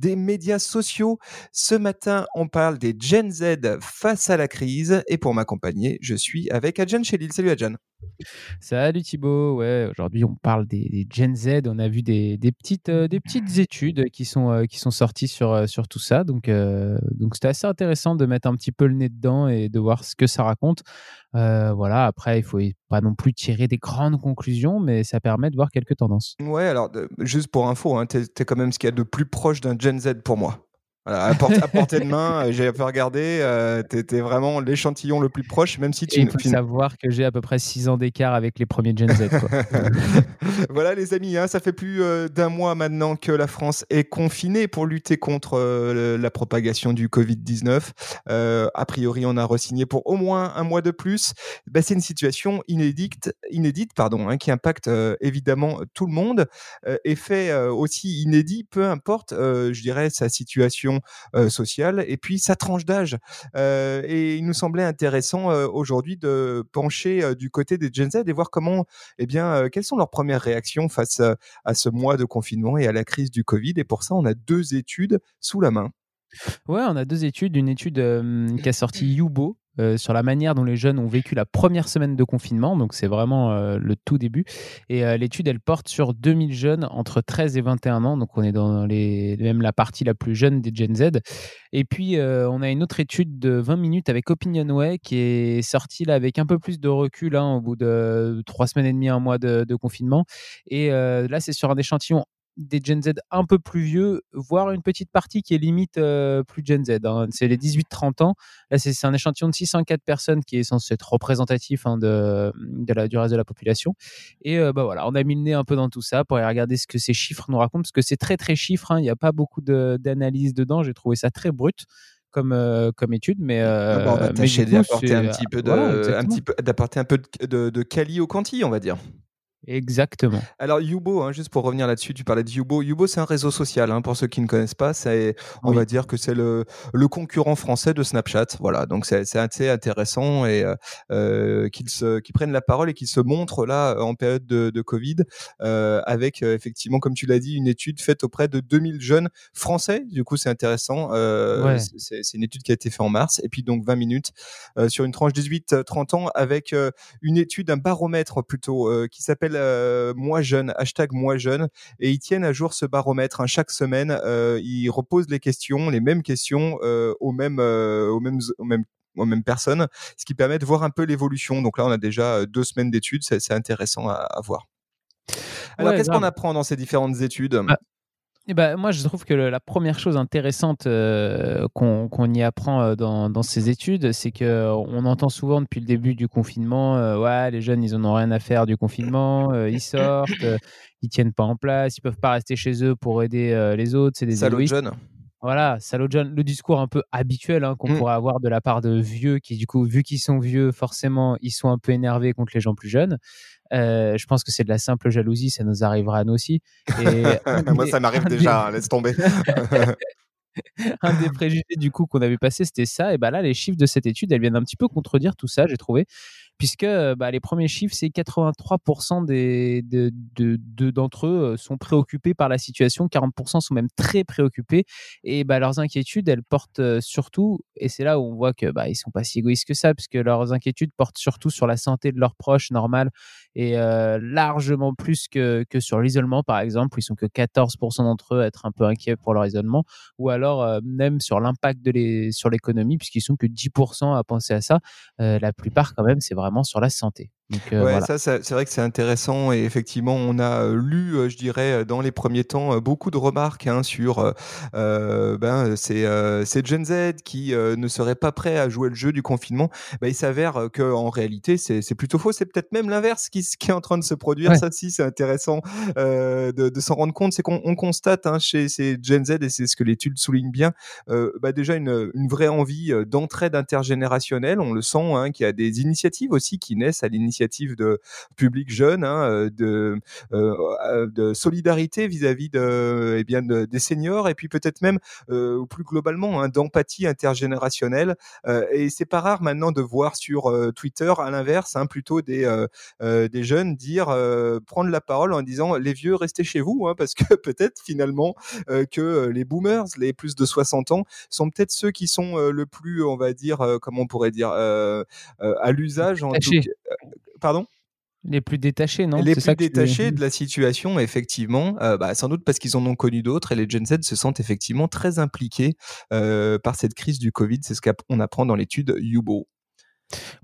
[0.00, 1.18] des médias sociaux.
[1.52, 6.14] Ce matin, on parle des Gen Z face à la crise et pour m'accompagner, je
[6.14, 7.32] suis avec Adjan Chelil.
[7.32, 7.76] Salut Adjan.
[8.60, 13.08] Salut Thibaut, ouais, aujourd'hui on parle des, Gen Z, on a vu des, petites, euh,
[13.08, 16.50] des petites études qui sont, euh, qui sont sorties sur, euh, sur tout ça, donc
[16.50, 20.04] donc c'était assez intéressant de mettre un petit peu le nez dedans et de voir
[20.04, 20.82] ce que ça raconte.
[21.32, 25.56] voilà, après il faut pas non plus tirer des grandes conclusions, mais ça permet de
[25.56, 26.36] voir quelques tendances.
[26.40, 29.02] Ouais, alors juste pour info, hein, tu es, quand même ce qu'il y a de
[29.02, 30.66] plus proche d'un Gen Z pour moi
[31.06, 35.28] à, portée, de main, euh, j'ai un peu regardé, euh, tu étais vraiment l'échantillon le
[35.28, 36.20] plus proche, même si tu...
[36.20, 39.08] Il faut savoir que j'ai à peu près 6 ans d'écart avec les premiers Gen
[39.08, 39.30] Z.
[40.70, 44.04] voilà les amis, hein, ça fait plus euh, d'un mois maintenant que la France est
[44.04, 45.58] confinée pour lutter contre
[46.16, 47.90] la propagation du Covid-19.
[48.26, 51.32] a priori, on a resigné pour au moins un mois de plus.
[51.66, 56.46] Bah, c'est une situation inédite, inédite pardon, hein, qui impacte évidemment tout le monde.
[57.04, 61.00] effet aussi inédit, peu importe, je dirais, sa situation
[61.48, 63.16] sociale et puis sa tranche d'âge.
[63.56, 68.50] et il nous semblait intéressant aujourd'hui de pencher du côté des Gen Z et voir
[68.50, 68.86] comment,
[69.18, 70.49] eh bien, quelles sont leurs premières réactions
[70.88, 71.20] face
[71.64, 73.74] à ce mois de confinement et à la crise du Covid.
[73.76, 75.90] Et pour ça, on a deux études sous la main.
[76.68, 77.56] Ouais, on a deux études.
[77.56, 77.96] Une étude
[78.62, 81.88] qui a sorti Yubo, euh, sur la manière dont les jeunes ont vécu la première
[81.88, 82.76] semaine de confinement.
[82.76, 84.44] Donc, c'est vraiment euh, le tout début.
[84.88, 88.16] Et euh, l'étude, elle porte sur 2000 jeunes entre 13 et 21 ans.
[88.16, 91.20] Donc, on est dans les, même la partie la plus jeune des Gen Z.
[91.72, 96.04] Et puis, on a une autre étude de 20 minutes avec Opinionway qui est sortie
[96.04, 99.08] là avec un peu plus de recul hein, au bout de trois semaines et demie,
[99.08, 100.24] un mois de, de confinement.
[100.66, 102.24] Et là, c'est sur un échantillon
[102.60, 106.42] des Gen Z un peu plus vieux, voire une petite partie qui est limite euh,
[106.42, 106.98] plus Gen Z.
[107.04, 107.26] Hein.
[107.30, 108.34] C'est les 18-30 ans.
[108.70, 112.92] Là, c'est un échantillon de 604 personnes qui est censé être représentatif hein, de, de,
[112.92, 113.94] la, du reste de la population.
[114.42, 116.36] Et euh, bah voilà, on a mis le nez un peu dans tout ça pour
[116.36, 118.92] regarder ce que ces chiffres nous racontent, parce que c'est très très chiffre.
[118.92, 118.98] Hein.
[118.98, 120.82] Il n'y a pas beaucoup d'analyse dedans.
[120.82, 121.86] J'ai trouvé ça très brut
[122.30, 125.70] comme, euh, comme étude, mais, ah bah, on va tâcher d'apporter un petit peu de,
[125.70, 128.96] un petit peu d'apporter un peu de, de, quali au quanti, on va dire.
[129.66, 130.40] Exactement.
[130.58, 132.82] Alors Yubo, hein, juste pour revenir là-dessus, tu parlais de Yubo.
[132.82, 133.90] Yubo, c'est un réseau social.
[133.90, 137.08] Hein, pour ceux qui ne connaissent pas, c'est, on va dire que c'est le, le,
[137.08, 138.46] concurrent français de Snapchat.
[138.58, 140.74] Voilà, donc c'est, assez intéressant et euh,
[141.10, 144.70] euh, qu'ils se, qu'ils prennent la parole et qu'ils se montrent là en période de,
[144.70, 145.16] de Covid,
[145.60, 149.28] euh, avec euh, effectivement, comme tu l'as dit, une étude faite auprès de 2000 jeunes
[149.52, 150.04] français.
[150.10, 151.10] Du coup, c'est intéressant.
[151.12, 153.96] Euh, c'est, c'est une étude qui a été faite en mars et puis donc 20
[153.96, 154.32] minutes
[154.78, 156.74] euh, sur une tranche 18-30 ans avec
[157.22, 161.68] une étude, un baromètre plutôt qui s'appelle euh, moi jeune, hashtag moi jeune,
[161.98, 163.40] et ils tiennent à jour ce baromètre.
[163.40, 163.46] Hein.
[163.46, 168.40] Chaque semaine, euh, ils reposent les questions, les mêmes questions euh, aux mêmes, aux mêmes,
[168.58, 168.84] aux mêmes
[169.16, 171.62] aux mêmes personnes, ce qui permet de voir un peu l'évolution.
[171.62, 174.68] Donc là, on a déjà deux semaines d'études, c'est intéressant à, voir.
[175.78, 177.60] Alors, qu'est-ce qu'on apprend dans ces différentes études?
[177.66, 177.76] Bah,
[178.50, 182.94] eh ben, moi, je trouve que la première chose intéressante euh, qu'on y apprend euh,
[182.96, 187.60] dans, ces études, c'est qu'on entend souvent depuis le début du confinement, euh, ouais, les
[187.60, 190.44] jeunes, ils n'en ont rien à faire du confinement, ils sortent,
[191.00, 194.16] ils tiennent pas en place, ils peuvent pas rester chez eux pour aider les autres,
[194.18, 194.90] c'est des Salauds jeunes.
[195.42, 197.98] Voilà, salaud jeunes, le discours un peu habituel hein, qu'on mmh.
[197.98, 201.38] pourrait avoir de la part de vieux qui, du coup, vu qu'ils sont vieux, forcément,
[201.40, 203.16] ils sont un peu énervés contre les gens plus jeunes.
[203.72, 206.60] Euh, je pense que c'est de la simple jalousie, ça nous arrivera à nous aussi.
[207.00, 207.22] Et
[207.74, 209.14] Moi, ça m'arrive déjà, hein, laisse tomber.
[211.02, 213.14] un des préjugés du coup qu'on avait passé, c'était ça.
[213.14, 215.48] Et bah là, les chiffres de cette étude, elles viennent un petit peu contredire tout
[215.48, 216.06] ça, j'ai trouvé.
[216.58, 221.78] Puisque euh, bah, les premiers chiffres, c'est 83% des, de, de, d'entre eux euh, sont
[221.78, 224.84] préoccupés par la situation, 40% sont même très préoccupés,
[225.24, 228.70] et bah, leurs inquiétudes, elles portent euh, surtout, et c'est là où on voit que
[228.70, 231.78] bah, ils sont pas si égoïstes que ça, puisque leurs inquiétudes portent surtout sur la
[231.78, 233.10] santé de leurs proches, normal,
[233.54, 238.34] et largement plus que, que sur l'isolement, par exemple, où ils sont que 14% d'entre
[238.36, 239.84] eux à être un peu inquiets pour leur isolement,
[240.18, 240.39] ou alors
[240.82, 241.80] même sur l'impact
[242.32, 244.80] sur l'économie, puisqu'ils sont que 10% à penser à ça.
[245.18, 247.30] la plupart, quand même, c'est vraiment sur la santé.
[247.72, 251.28] Euh, ouais, ça, c'est vrai que c'est intéressant et effectivement, on a euh, lu, euh,
[251.28, 254.34] je dirais, dans les premiers temps, beaucoup de remarques hein, sur
[254.72, 256.06] ben, ces,
[256.44, 259.70] ces, Gen Z qui ne seraient pas prêts à jouer le jeu du confinement.
[260.00, 262.32] Ben, il s'avère qu'en réalité, c'est plutôt faux.
[262.32, 264.56] C'est peut-être même l'inverse qui, qui, est en train de se produire.
[264.56, 265.60] Ça, aussi, c'est intéressant
[265.96, 267.32] de, de s'en rendre compte.
[267.32, 270.72] C'est qu'on constate hein, chez ces Gen Z, et c'est ce que l'étude souligne bien,
[271.08, 274.60] ben, déjà une, une, vraie envie d'entraide intergénérationnelle.
[274.60, 278.00] On le sent, hein, qu'il y a des initiatives aussi qui naissent à l'initiative de
[278.36, 279.98] public jeune, hein, de,
[280.30, 286.48] de solidarité vis-à-vis de, eh bien, des seniors, et puis peut-être même plus globalement hein,
[286.48, 288.16] d'empathie intergénérationnelle.
[288.72, 292.40] et c'est pas rare maintenant de voir sur Twitter, à l'inverse, hein, plutôt des
[293.00, 294.06] des jeunes dire
[294.66, 298.34] prendre la parole en disant les vieux restez chez vous, parce que peut-être finalement
[298.90, 303.04] que les boomers, les plus de 60 ans, sont peut-être ceux qui sont le plus,
[303.04, 306.52] on va dire, comment on pourrait dire, à l'usage en tout
[307.40, 307.66] Pardon?
[308.22, 309.22] Les plus détachés, non?
[309.22, 313.22] Les plus détachés de la situation, effectivement, bah, sans doute parce qu'ils en ont connu
[313.22, 315.74] d'autres, et les Gen Z se sentent effectivement très impliqués
[316.10, 317.60] par cette crise du Covid.
[317.62, 319.48] C'est ce qu'on apprend dans l'étude Yubo.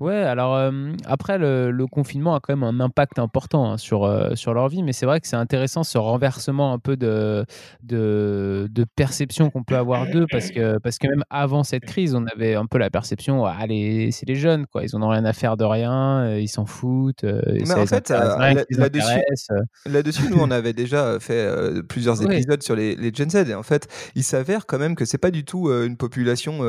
[0.00, 0.72] Ouais, alors
[1.04, 4.92] après, le, confinement a quand même un impact important hein, sur, sur leur vie, mais
[4.92, 7.46] c'est vrai que c'est intéressant ce renversement un peu de,
[7.82, 12.14] de, de perception qu'on peut avoir d'eux, parce que, parce que même avant cette crise,
[12.14, 15.32] on avait un peu la perception, allez, c'est les jeunes, quoi, ils n'ont rien à
[15.32, 17.24] faire de rien, ils s'en foutent.
[17.24, 18.10] mais en fait,
[19.86, 21.48] là-dessus, nous, on avait déjà fait
[21.88, 25.04] plusieurs épisodes sur les, les, Gen Z, et en fait, il s'avère quand même que
[25.04, 26.60] c'est pas du tout une population.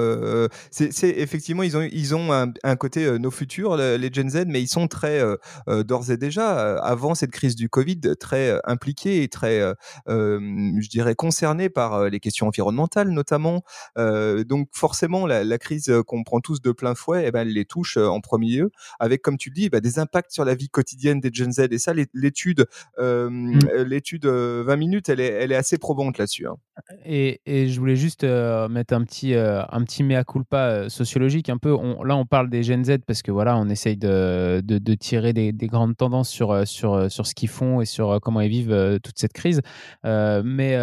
[0.72, 4.46] c'est effectivement, ils ont, ils ont un, un côté euh, nos futurs, les Gen Z,
[4.48, 5.36] mais ils sont très, euh,
[5.68, 9.62] euh, d'ores et déjà, avant cette crise du Covid, très impliqués et très,
[10.08, 13.64] je dirais, concernés par les questions environnementales notamment.
[13.96, 17.98] donc forcément, la, crise qu'on prend tous de plein fouet, eh ben, elle les touche
[17.98, 21.20] en premier lieu, avec, comme tu le dis, bah, des impacts sur la vie quotidienne
[21.20, 21.68] des Gen Z.
[21.72, 22.68] Et ça, l'étude,
[23.00, 23.60] mmh.
[23.86, 26.48] l'étude 20 minutes, elle est, elle est assez probante là-dessus.
[26.48, 26.56] Hein.
[27.06, 31.74] Et, et, je voulais juste mettre un petit, un petit mea culpa sociologique un peu.
[31.74, 35.34] On, là, on parle des Gen Z parce que voilà, on essaye de, de, tirer
[35.34, 38.42] des, grandes tendances sur, euh, sur, euh, sur ce qu'ils font et sur euh, comment
[38.42, 39.62] ils vivent toute cette crise.
[40.04, 40.78] mais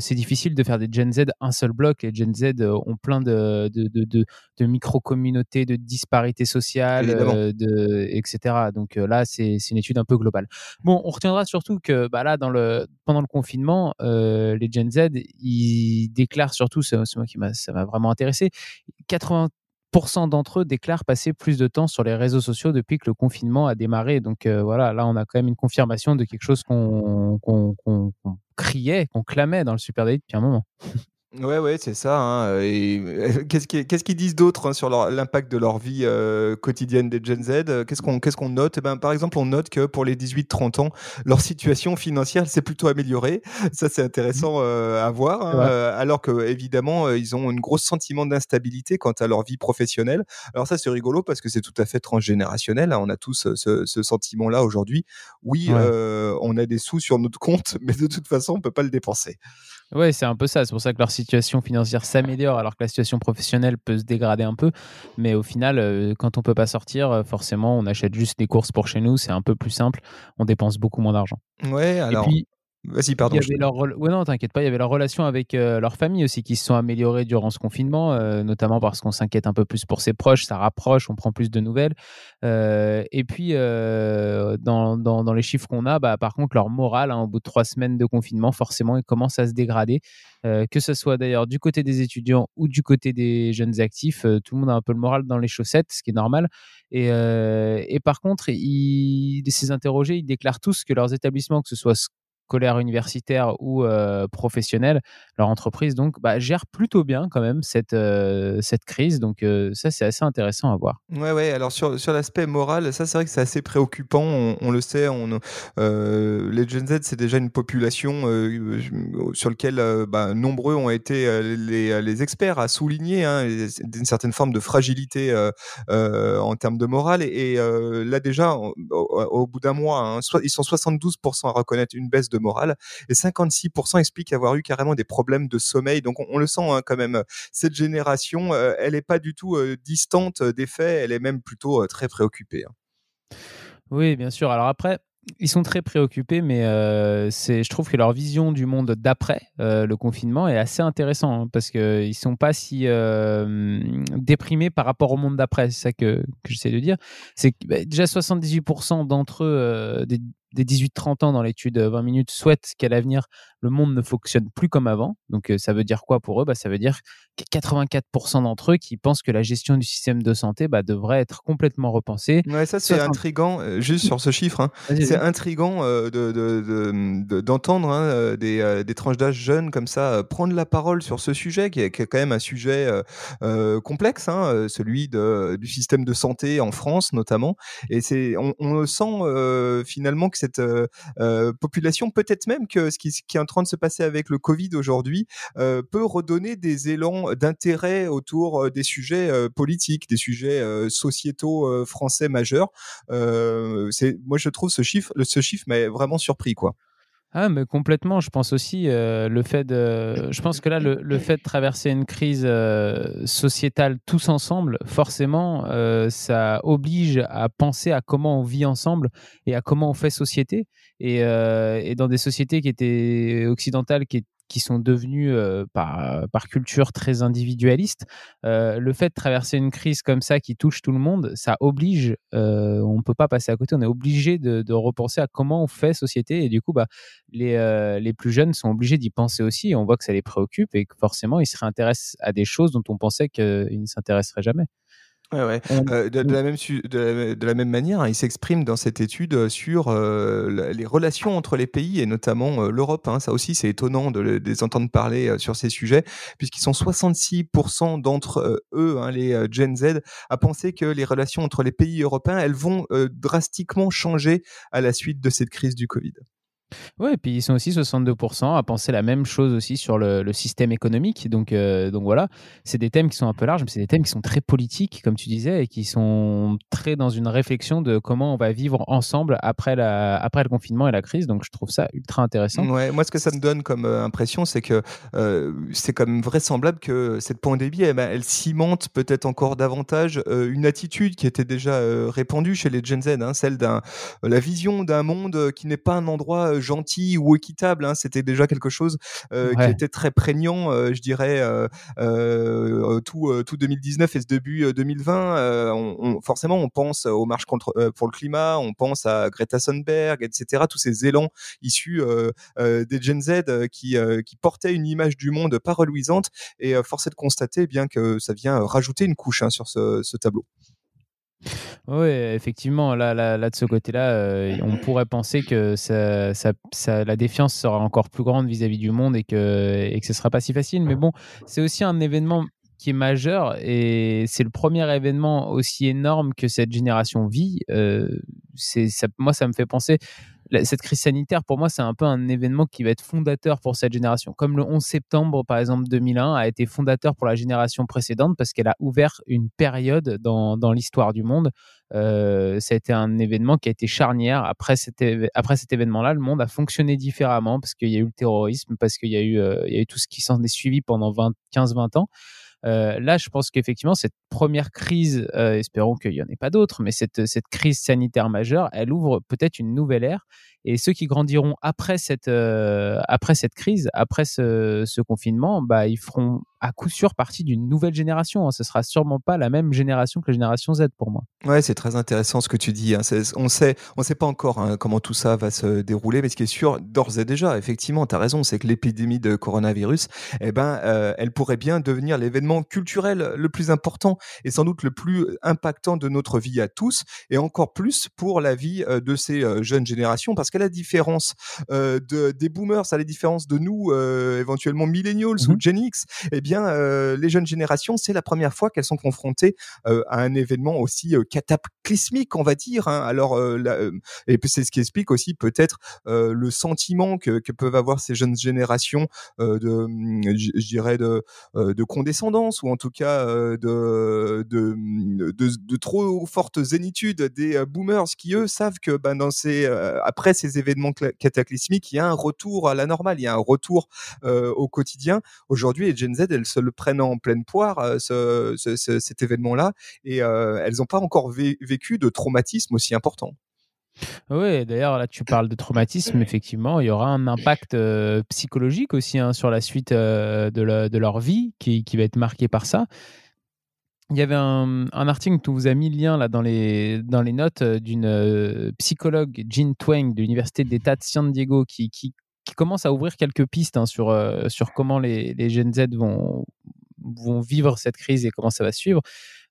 [0.00, 2.02] c'est difficile de faire des Gen Z un seul bloc.
[2.02, 4.24] Les Gen Z ont plein de, de, de,
[4.58, 8.70] de micro-communautés, de disparités sociales, de, etc.
[8.74, 10.46] Donc là, c'est une étude un peu globale.
[10.82, 15.08] Bon, on retiendra surtout que bah, là, dans le, pendant le confinement, les Gen Z,
[15.40, 18.50] ils déclarent surtout, c'est moi qui ça m'a vraiment intéressé,
[19.08, 19.48] 80
[20.28, 23.66] d'entre eux déclarent passer plus de temps sur les réseaux sociaux depuis que le confinement
[23.66, 24.20] a démarré.
[24.20, 27.40] Donc euh, voilà, là, on a quand même une confirmation de quelque chose qu'on
[28.56, 30.64] criait, qu'on clamait dans le Super depuis un moment.
[31.34, 32.18] Ouais, ouais, c'est ça.
[32.18, 33.02] Hein, et
[33.48, 33.66] qu'est-ce
[34.02, 38.00] qu'ils disent d'autre hein, sur l'impact de leur vie euh, quotidienne des Gen Z Qu'est-ce
[38.00, 38.78] qu'on qu'est-ce qu'on note?
[38.78, 40.90] Eh ben, Par exemple, on note que pour les 18-30 ans,
[41.26, 43.42] leur situation financière s'est plutôt améliorée.
[43.72, 45.46] Ça, c'est intéressant euh, à voir.
[45.46, 49.58] Hein, euh, alors que évidemment, ils ont un gros sentiment d'instabilité quant à leur vie
[49.58, 50.24] professionnelle.
[50.54, 52.94] Alors ça, c'est rigolo parce que c'est tout à fait transgénérationnel.
[52.94, 55.04] On a tous ce, ce sentiment-là aujourd'hui.
[55.42, 58.82] Oui, on a des sous sur notre compte, mais de toute façon, on peut pas
[58.82, 59.36] le dépenser.
[59.94, 60.64] Oui, c'est un peu ça.
[60.64, 64.04] C'est pour ça que leur situation financière s'améliore alors que la situation professionnelle peut se
[64.04, 64.70] dégrader un peu.
[65.16, 68.46] Mais au final, euh, quand on peut pas sortir, euh, forcément, on achète juste des
[68.46, 69.16] courses pour chez nous.
[69.16, 70.00] C'est un peu plus simple.
[70.38, 71.38] On dépense beaucoup moins d'argent.
[71.64, 72.28] Ouais, alors.
[72.84, 73.36] Vas-y, pardon.
[73.36, 73.74] Il y avait leur...
[73.76, 74.62] ouais, non, t'inquiète pas.
[74.62, 77.50] Il y avait leur relation avec euh, leur famille aussi qui se sont améliorées durant
[77.50, 81.10] ce confinement, euh, notamment parce qu'on s'inquiète un peu plus pour ses proches, ça rapproche,
[81.10, 81.94] on prend plus de nouvelles.
[82.44, 84.56] Euh, et puis, dans,
[84.96, 87.42] dans, dans, les chiffres qu'on a, bah, par contre, leur morale, hein, au bout de
[87.42, 90.00] trois semaines de confinement, forcément, il commence à se dégrader.
[90.44, 94.54] que ce soit d'ailleurs du côté des étudiants ou du côté des jeunes actifs, tout
[94.54, 96.48] le monde a un peu le moral dans les chaussettes, ce qui est normal.
[96.92, 101.76] Et, et par contre, ils, ces interrogés, ils déclarent tous que leurs établissements, que ce
[101.76, 102.08] soit
[102.48, 103.84] scolaire universitaire ou
[104.32, 105.00] professionnelle,
[105.36, 107.96] leur entreprise donc bah, gère plutôt bien quand même cette,
[108.60, 109.20] cette crise.
[109.20, 111.00] Donc ça, c'est assez intéressant à voir.
[111.10, 111.50] Ouais, ouais.
[111.50, 114.56] Alors sur, sur l'aspect moral, ça, c'est vrai que c'est assez préoccupant.
[114.60, 115.08] On, le sait.
[115.08, 115.38] On,
[115.76, 118.22] les Gen Z, c'est déjà une population
[119.34, 124.52] sur laquelle bah, nombreux ont été les, les, experts à souligner hein, une certaine forme
[124.52, 125.34] de fragilité
[125.88, 127.22] en termes de morale.
[127.22, 132.28] Et, là déjà, au, bout d'un mois, hein, ils sont 72% à reconnaître une baisse
[132.28, 132.76] de morale.
[133.08, 136.02] Et 56% expliquent avoir eu carrément des problèmes de sommeil.
[136.02, 137.22] Donc on, le sent hein, quand même.
[137.52, 141.04] Cette génération, euh, elle n'est pas du tout euh, distante des faits.
[141.04, 142.64] Elle est même plutôt euh, très préoccupée.
[142.66, 143.36] Hein.
[143.90, 144.50] Oui, bien sûr.
[144.50, 144.98] Alors après,
[145.40, 146.62] ils sont très préoccupés, mais
[147.30, 151.48] c'est, je trouve que leur vision du monde d'après le confinement est assez intéressant hein,
[151.52, 152.86] parce qu'ils ne sont pas si
[154.16, 155.70] déprimés par rapport au monde d'après.
[155.70, 156.96] C'est ça que, que j'essaie de dire.
[157.34, 160.18] C'est bah, déjà 78% d'entre eux, des,
[160.52, 163.26] des 18-30 ans dans l'étude 20 minutes souhaitent qu'à l'avenir,
[163.60, 165.16] le monde ne fonctionne plus comme avant.
[165.28, 166.44] Donc, ça veut dire quoi pour eux?
[166.44, 167.00] Bah, Ça veut dire
[167.36, 171.20] que 84% d'entre eux qui pensent que la gestion du système de santé bah, devrait
[171.20, 172.42] être complètement repensée.
[172.46, 174.60] Ouais, ça, c'est intriguant, juste sur ce chiffre.
[174.60, 174.70] Hein.
[174.88, 181.02] C'est intriguant de, d'entendre hein, des, des, tranches d'âge jeunes comme ça prendre la parole
[181.02, 182.88] sur ce sujet qui est, qui est quand même un sujet
[183.84, 187.56] complexe, hein, celui de, du système de santé en France notamment.
[187.90, 190.60] Et on, on sent finalement que cette
[191.60, 194.70] population, peut-être même que ce qui, est en train de se passer avec le Covid
[194.74, 202.68] aujourd'hui, peut redonner des élans d'intérêt autour des sujets politiques, des sujets sociétaux français majeurs.
[203.08, 206.74] moi, je trouve ce chiffre, ce chiffre m'a vraiment surpris, quoi.
[207.32, 208.20] Ah, mais complètement.
[208.20, 210.32] Je pense aussi le fait de.
[210.32, 212.48] Je pense que là, le, fait de traverser une crise
[213.26, 215.64] sociétale tous ensemble, forcément,
[216.08, 219.10] ça oblige à penser à comment on vit ensemble
[219.44, 220.66] et à comment on fait société.
[221.00, 224.24] Et, et dans des sociétés qui étaient occidentales, qui,
[224.60, 225.32] sont devenus
[225.72, 228.06] par, par culture très individualistes,
[228.42, 232.16] le fait de traverser une crise comme ça qui touche tout le monde, ça oblige,
[232.32, 235.66] on ne peut pas passer à côté, on est obligé de, repenser à comment on
[235.66, 236.44] fait société.
[236.44, 236.86] Et du coup, bah,
[237.30, 239.74] les, plus jeunes sont obligés d'y penser aussi.
[239.74, 242.72] On voit que ça les préoccupe et que forcément, ils se réintéressent à des choses
[242.72, 244.66] dont on pensait qu'ils ne s'intéresseraient jamais.
[245.30, 245.60] Ouais, ouais.
[245.90, 249.48] Euh, de, la même, de, la, même manière, hein, il s'exprime dans cette étude euh,
[249.50, 253.06] sur euh, les relations entre les pays et notamment l'Europe.
[253.08, 253.20] Hein.
[253.20, 256.04] Ça aussi, c'est étonnant de, les entendre parler sur ces sujets,
[256.38, 261.62] puisqu'ils sont 66% d'entre eux, hein, les Gen Z, à penser que les relations entre
[261.62, 264.42] les pays européens, elles vont drastiquement changer
[264.72, 266.14] à la suite de cette crise du Covid.
[266.98, 270.32] Oui, et puis ils sont aussi 62% à penser la même chose aussi sur le,
[270.32, 271.28] système économique.
[271.28, 272.28] Donc, euh, donc voilà,
[272.64, 274.40] c'est des thèmes qui sont un peu larges, mais c'est des thèmes qui sont très
[274.40, 278.52] politiques, comme tu disais, et qui sont très dans une réflexion de comment on va
[278.52, 281.26] vivre ensemble après, la, après le confinement et la crise.
[281.26, 282.68] Donc je trouve ça ultra intéressant.
[282.68, 284.82] Ouais, moi, ce que ça me donne comme euh, impression, c'est que
[285.14, 290.66] euh, c'est comme vraisemblable que cette pandémie, eh ben, elle cimente peut-être encore davantage une
[290.66, 293.82] attitude qui était déjà répandue chez les Gen Z, hein, celle d'un
[294.22, 297.84] la vision d'un monde qui n'est pas un endroit gentil ou équitable.
[297.84, 297.94] Hein.
[297.94, 298.98] C'était déjà quelque chose
[299.32, 301.40] euh, qui était très prégnant, euh, je dirais,
[301.98, 305.72] euh, tout, tout 2019 et ce début 2020.
[305.72, 310.22] On, forcément, on pense aux marches contre, pour le climat, on pense à Greta Thunberg,
[310.22, 310.64] etc.
[310.68, 311.30] Tous ces élans
[311.62, 312.02] issus
[312.58, 316.30] des Gen Z qui, qui portaient une image du monde pas reluisante.
[316.58, 319.68] Et force est de constater eh bien que ça vient rajouter une couche hein, sur
[319.68, 320.44] ce, ce tableau.
[321.86, 327.16] Oui, effectivement, là, là, de ce côté-là, euh, on pourrait penser que ça, ça, la
[327.16, 330.30] défiance sera encore plus grande vis-à-vis du monde et que, et que ce ne sera
[330.30, 330.82] pas si facile.
[330.82, 331.12] Mais bon,
[331.46, 332.44] c'est aussi un événement
[332.78, 337.60] qui est majeur et c'est le premier événement aussi énorme que cette génération vit.
[337.70, 338.08] Euh,
[339.18, 339.98] moi, ça me fait penser
[340.64, 343.76] cette crise sanitaire, pour moi, c'est un peu un événement qui va être fondateur pour
[343.76, 344.32] cette génération.
[344.32, 348.52] Comme le 11 septembre, par exemple, 2001 a été fondateur pour la génération précédente parce
[348.52, 351.50] qu'elle a ouvert une période dans, dans l'histoire du monde.
[351.94, 354.44] Euh, ça a été un événement qui a été charnière.
[354.44, 355.04] Après cet,
[355.34, 358.76] après cet événement-là, le monde a fonctionné différemment parce qu'il y a eu le terrorisme,
[358.78, 361.12] parce qu'il y, eu, euh, y a eu tout ce qui s'en est suivi pendant
[361.54, 362.08] 15-20 ans.
[362.66, 366.50] Euh, là, je pense qu'effectivement, cette première crise, euh, espérons qu'il n'y en ait pas
[366.50, 370.26] d'autres, mais cette, cette crise sanitaire majeure, elle ouvre peut-être une nouvelle ère.
[370.64, 375.96] Et ceux qui grandiront après cette, euh, après cette crise, après ce, confinement, bah, ils
[375.96, 378.48] feront à coup sûr partie d'une nouvelle génération.
[378.48, 378.50] Hein.
[378.50, 381.22] Ce sera sûrement pas la même génération que la génération Z pour moi.
[381.46, 382.96] Ouais, c'est très intéressant ce que tu dis.
[382.96, 383.00] Hein.
[383.36, 386.36] On sait, on sait pas encore hein, comment tout ça va se dérouler, mais ce
[386.36, 390.08] qui est sûr d'ores et déjà, effectivement, tu as raison, c'est que l'épidémie de coronavirus,
[390.40, 390.80] eh ben,
[391.16, 395.96] elle pourrait bien devenir l'événement culturel le plus important et sans doute le plus impactant
[395.96, 399.62] de notre vie à tous, et encore plus pour la vie euh, de ces euh,
[399.62, 401.34] jeunes générations, parce qu'à la différence
[401.68, 406.40] de, des boomers, à la différence de nous, éventuellement millennials ou mmh Gen X, eh
[406.40, 410.34] bien, euh, les jeunes générations, c'est la première fois qu'elles sont confrontées euh, à un
[410.34, 412.88] événement aussi euh, cataclysmique, on va dire.
[412.88, 413.00] Hein.
[413.02, 413.38] Alors,
[414.26, 419.08] et c'est ce qui explique aussi peut-être le sentiment que, peuvent avoir ces jeunes générations
[419.38, 419.86] de,
[420.36, 421.24] je dirais, de,
[421.54, 428.46] de condescendance ou en tout cas de, de, trop fortes zénitudes des boomers qui eux
[428.46, 429.66] savent que ben, dans ces,
[430.04, 433.34] après ces événements cataclysmiques, il y a un retour à la normale, il y a
[433.34, 433.88] un retour
[434.22, 435.20] au quotidien.
[435.48, 439.72] Aujourd'hui, les Gen Z, elles se le prennent en pleine poire, euh, ce, cet événement-là,
[440.04, 443.34] et euh, elles n'ont pas encore vécu de traumatisme aussi important.
[444.30, 446.20] Oui, d'ailleurs, là, tu parles de traumatisme.
[446.22, 450.98] Effectivement, il y aura un impact euh, psychologique aussi hein, sur la suite de, de,
[450.98, 452.86] leur vie qui, va être marqué par ça.
[454.10, 457.62] Il y avait un, article que vous a mis le lien là, dans, les, notes
[457.62, 461.90] d'une psychologue, Jean Twang, de l'Université d'État de San Diego, qui,
[462.56, 466.44] commence à ouvrir quelques pistes hein, sur, euh, comment les, les Gen Z vont
[467.40, 469.02] vivre cette crise et comment ça va suivre.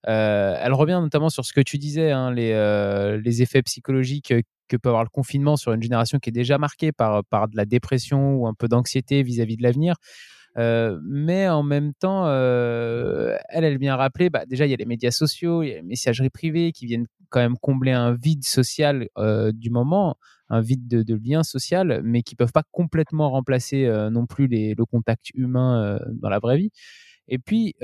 [0.07, 4.33] Euh, elle revient notamment sur ce que tu disais, hein, les, euh, les effets psychologiques
[4.67, 7.65] que peut avoir le confinement sur une génération qui est déjà marquée par, de la
[7.65, 9.95] dépression ou un peu d'anxiété vis-à-vis de l'avenir.
[10.57, 14.85] Euh, mais en même temps, euh, elle, vient rappeler, bah, déjà, il y a les
[14.85, 18.43] médias sociaux, il y a les messageries privées qui viennent quand même combler un vide
[18.43, 20.15] social euh, du moment,
[20.49, 25.29] un vide de, lien social, mais qui peuvent pas complètement remplacer non plus le contact
[25.33, 26.71] humain dans la vraie vie.
[27.27, 27.75] Et puis,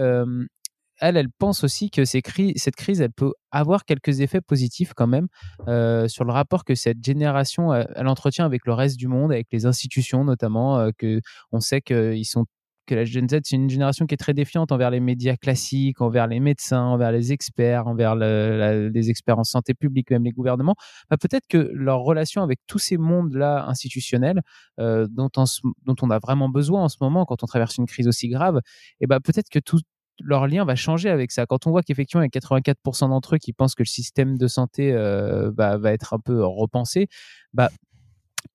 [0.99, 5.27] elle, elle pense aussi que cette crise, elle peut avoir quelques effets positifs quand même
[5.67, 9.65] euh, sur le rapport que cette génération, entretient avec le reste du monde, avec les
[9.65, 10.79] institutions notamment.
[10.79, 11.19] Euh, que
[11.51, 12.45] on sait qu'ils sont
[12.85, 16.01] que la Gen Z, c'est une génération qui est très défiante envers les médias classiques,
[16.01, 20.75] envers les médecins, envers les experts, envers les experts en santé publique, même les gouvernements.
[21.09, 24.41] Bah, peut-être que leur relation avec tous ces mondes-là institutionnels,
[24.79, 25.45] euh, dont, on,
[25.85, 28.59] dont on a vraiment besoin en ce moment quand on traverse une crise aussi grave,
[28.99, 29.79] et bah, peut-être que tout,
[30.19, 31.45] leur lien va changer avec ça.
[31.45, 34.37] Quand on voit qu'effectivement, il y a 84% d'entre eux qui pensent que le système
[34.37, 37.07] de santé euh, va être un peu repensé,
[37.53, 37.69] bah,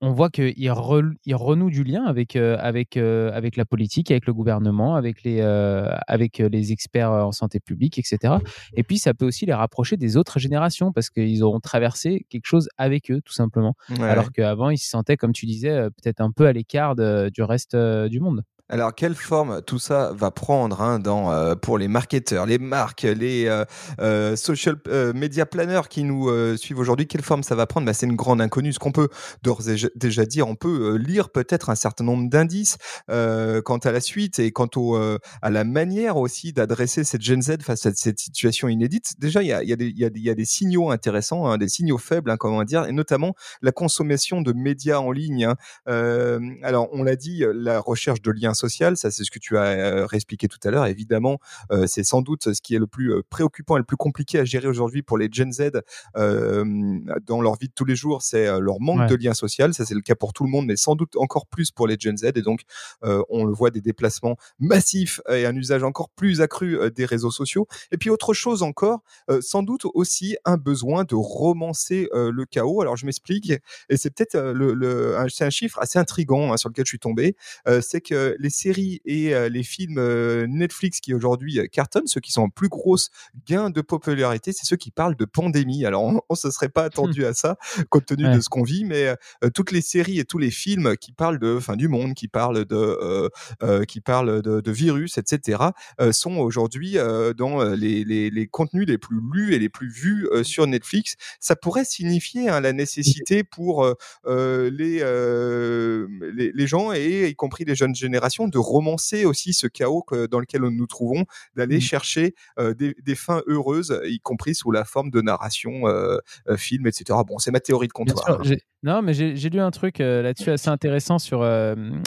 [0.00, 4.34] on voit qu'ils renouent du lien avec, euh, avec, euh, avec la politique, avec le
[4.34, 8.34] gouvernement, avec les, avec les experts en santé publique, etc.
[8.74, 12.46] Et puis, ça peut aussi les rapprocher des autres générations parce qu'ils auront traversé quelque
[12.46, 13.74] chose avec eux, tout simplement.
[14.00, 17.76] Alors qu'avant, ils se sentaient, comme tu disais, peut-être un peu à l'écart du reste
[17.76, 18.44] du monde.
[18.70, 23.02] Alors, quelle forme tout ça va prendre hein, dans, euh, pour les marketeurs, les marques,
[23.02, 23.64] les euh,
[23.98, 24.76] euh, social
[25.14, 27.86] media planners qui nous suivent aujourd'hui Quelle forme ça va prendre?
[27.86, 28.74] Bah, C'est une grande inconnue.
[28.74, 29.08] Ce qu'on peut
[29.42, 32.76] d'ores et déjà dire, on peut lire peut-être un certain nombre d'indices
[33.08, 37.62] quant à la suite et quant au, à la manière aussi d'adresser cette Gen Z
[37.62, 39.14] face à cette situation inédite.
[39.18, 41.98] Déjà, il y a, y, a y, y a, des signaux intéressants, hein, des signaux
[41.98, 45.46] faibles, hein, comment dire, et notamment la consommation de médias en ligne.
[45.46, 45.56] Hein.
[46.62, 49.62] alors, on l'a dit, la recherche de liens social, ça c'est ce que tu as
[49.62, 50.86] euh, réexpliqué tout à l'heure.
[50.86, 51.38] Évidemment,
[51.72, 54.38] euh, c'est sans doute ce qui est le plus euh, préoccupant et le plus compliqué
[54.38, 55.70] à gérer aujourd'hui pour les Gen Z
[56.14, 59.74] dans leur vie de tous les jours, c'est leur manque de lien social.
[59.74, 61.96] Ça c'est le cas pour tout le monde, mais sans doute encore plus pour les
[61.98, 62.32] Gen Z.
[62.34, 62.62] Et donc,
[63.02, 67.66] on le voit des déplacements massifs et un usage encore plus accru des réseaux sociaux.
[67.92, 69.00] Et puis autre chose encore,
[69.40, 72.80] sans doute aussi un besoin de romancer le chaos.
[72.80, 73.52] Alors je m'explique,
[73.88, 77.36] et c'est peut-être le, un, un, chiffre assez intrigant hein, sur lequel je suis tombé,
[77.80, 80.00] c'est que les les séries et les films
[80.46, 83.10] Netflix qui aujourd'hui cartonnent, ceux qui sont en plus grosse
[83.46, 85.84] gain de popularité, c'est ceux qui parlent de pandémie.
[85.84, 87.58] Alors, on ne se serait pas attendu à ça,
[87.90, 89.14] compte tenu de ce qu'on vit, mais
[89.54, 92.64] toutes les séries et tous les films qui parlent de fin du monde, qui parlent
[92.64, 93.30] de,
[93.84, 95.62] qui parlent de, virus, etc.,
[96.10, 96.96] sont aujourd'hui
[97.36, 101.16] dans les, les, les, contenus les plus lus et les plus vus sur Netflix.
[101.38, 103.86] Ça pourrait signifier hein, la nécessité pour
[104.26, 105.02] les,
[106.32, 110.38] les, les gens et y compris les jeunes générations de romancer aussi ce chaos dans
[110.38, 111.24] lequel nous nous trouvons,
[111.56, 111.80] d'aller mmh.
[111.80, 115.82] chercher des, fins heureuses, y compris sous la forme de narration,
[116.56, 117.18] film, etc.
[117.26, 118.40] Bon, c'est ma théorie de comptoir.
[118.40, 118.56] Hein.
[118.82, 121.42] non, mais j'ai lu un truc là-dessus assez intéressant sur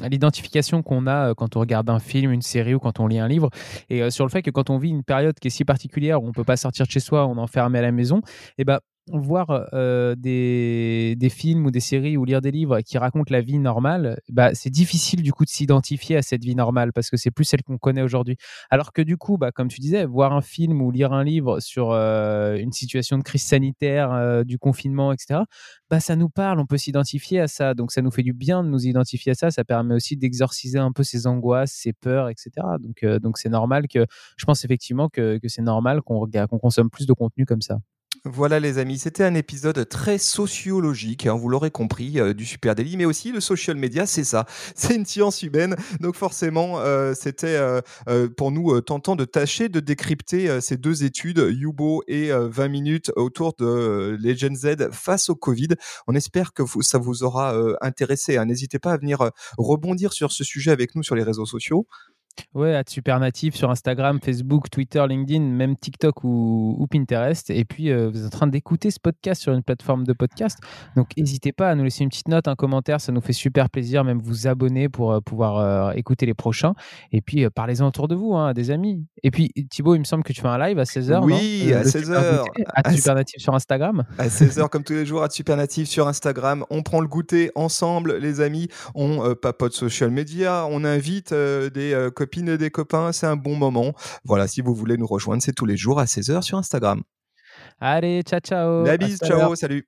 [0.09, 3.27] l'identification qu'on a quand on regarde un film, une série ou quand on lit un
[3.27, 3.49] livre,
[3.89, 6.27] et sur le fait que quand on vit une période qui est si particulière où
[6.27, 8.21] on peut pas sortir de chez soi, on est enfermé à la maison,
[8.57, 9.67] et ben voir
[10.17, 14.53] des, films ou des séries ou lire des livres qui racontent la vie normale, bah,
[14.53, 17.63] c'est difficile du coup de s'identifier à cette vie normale parce que c'est plus celle
[17.63, 18.37] qu'on connaît aujourd'hui.
[18.69, 21.59] Alors que du coup, bah, comme tu disais, voir un film ou lire un livre
[21.59, 25.41] sur une situation de crise sanitaire, du confinement, etc.,
[25.89, 27.73] bah, ça nous parle, on peut s'identifier à ça.
[27.73, 29.51] Donc ça nous fait du bien de nous identifier à ça.
[29.51, 32.51] Ça permet aussi d'exorciser un peu ses angoisses, ses peurs, etc.
[33.21, 34.05] Donc c'est normal que,
[34.37, 37.79] je pense effectivement que, que c'est normal qu'on qu'on consomme plus de contenu comme ça.
[38.25, 42.75] Voilà les amis, c'était un épisode très sociologique, hein, vous l'aurez compris, euh, du Super
[42.75, 47.15] Daily, mais aussi le social media, c'est ça, c'est une science humaine, donc forcément euh,
[47.15, 47.59] c'était
[48.07, 53.11] euh, pour nous tentant de tâcher de décrypter ces deux études, Yubo et 20 minutes
[53.15, 55.69] autour de les Gen Z face au Covid.
[56.05, 58.45] On espère que ça vous aura intéressé, hein.
[58.45, 61.87] n'hésitez pas à venir rebondir sur ce sujet avec nous sur les réseaux sociaux.
[62.53, 67.49] Ouais, à Supernatif sur Instagram, Facebook, Twitter, LinkedIn, même TikTok ou, Pinterest.
[67.49, 70.57] Et puis, euh, vous êtes en train d'écouter ce podcast sur une plateforme de podcast.
[70.95, 72.99] Donc, n'hésitez pas à nous laisser une petite note, un commentaire.
[72.99, 74.03] Ça nous fait super plaisir.
[74.03, 76.73] Même vous abonner pour euh, pouvoir euh, écouter les prochains.
[77.11, 79.05] Et puis, parlez-en autour de vous, hein, à des amis.
[79.23, 81.23] Et puis, Thibaut, il me semble que tu fais un live à 16h.
[81.23, 82.45] Oui, à 16h.
[82.73, 84.03] À Supernatif sur Instagram?
[84.17, 86.65] À 16h, comme tous les jours, à Supernatif sur Instagram.
[86.69, 88.67] On prend le goûter ensemble, les amis.
[88.95, 90.65] On papote social media.
[90.69, 93.93] On invite des copines et des copains, c'est un bon moment.
[94.25, 97.01] Voilà, si vous voulez nous rejoindre, c'est tous les jours à 16h sur Instagram.
[97.79, 98.85] Allez, ciao, ciao.
[98.85, 99.87] La bise, ciao, salut.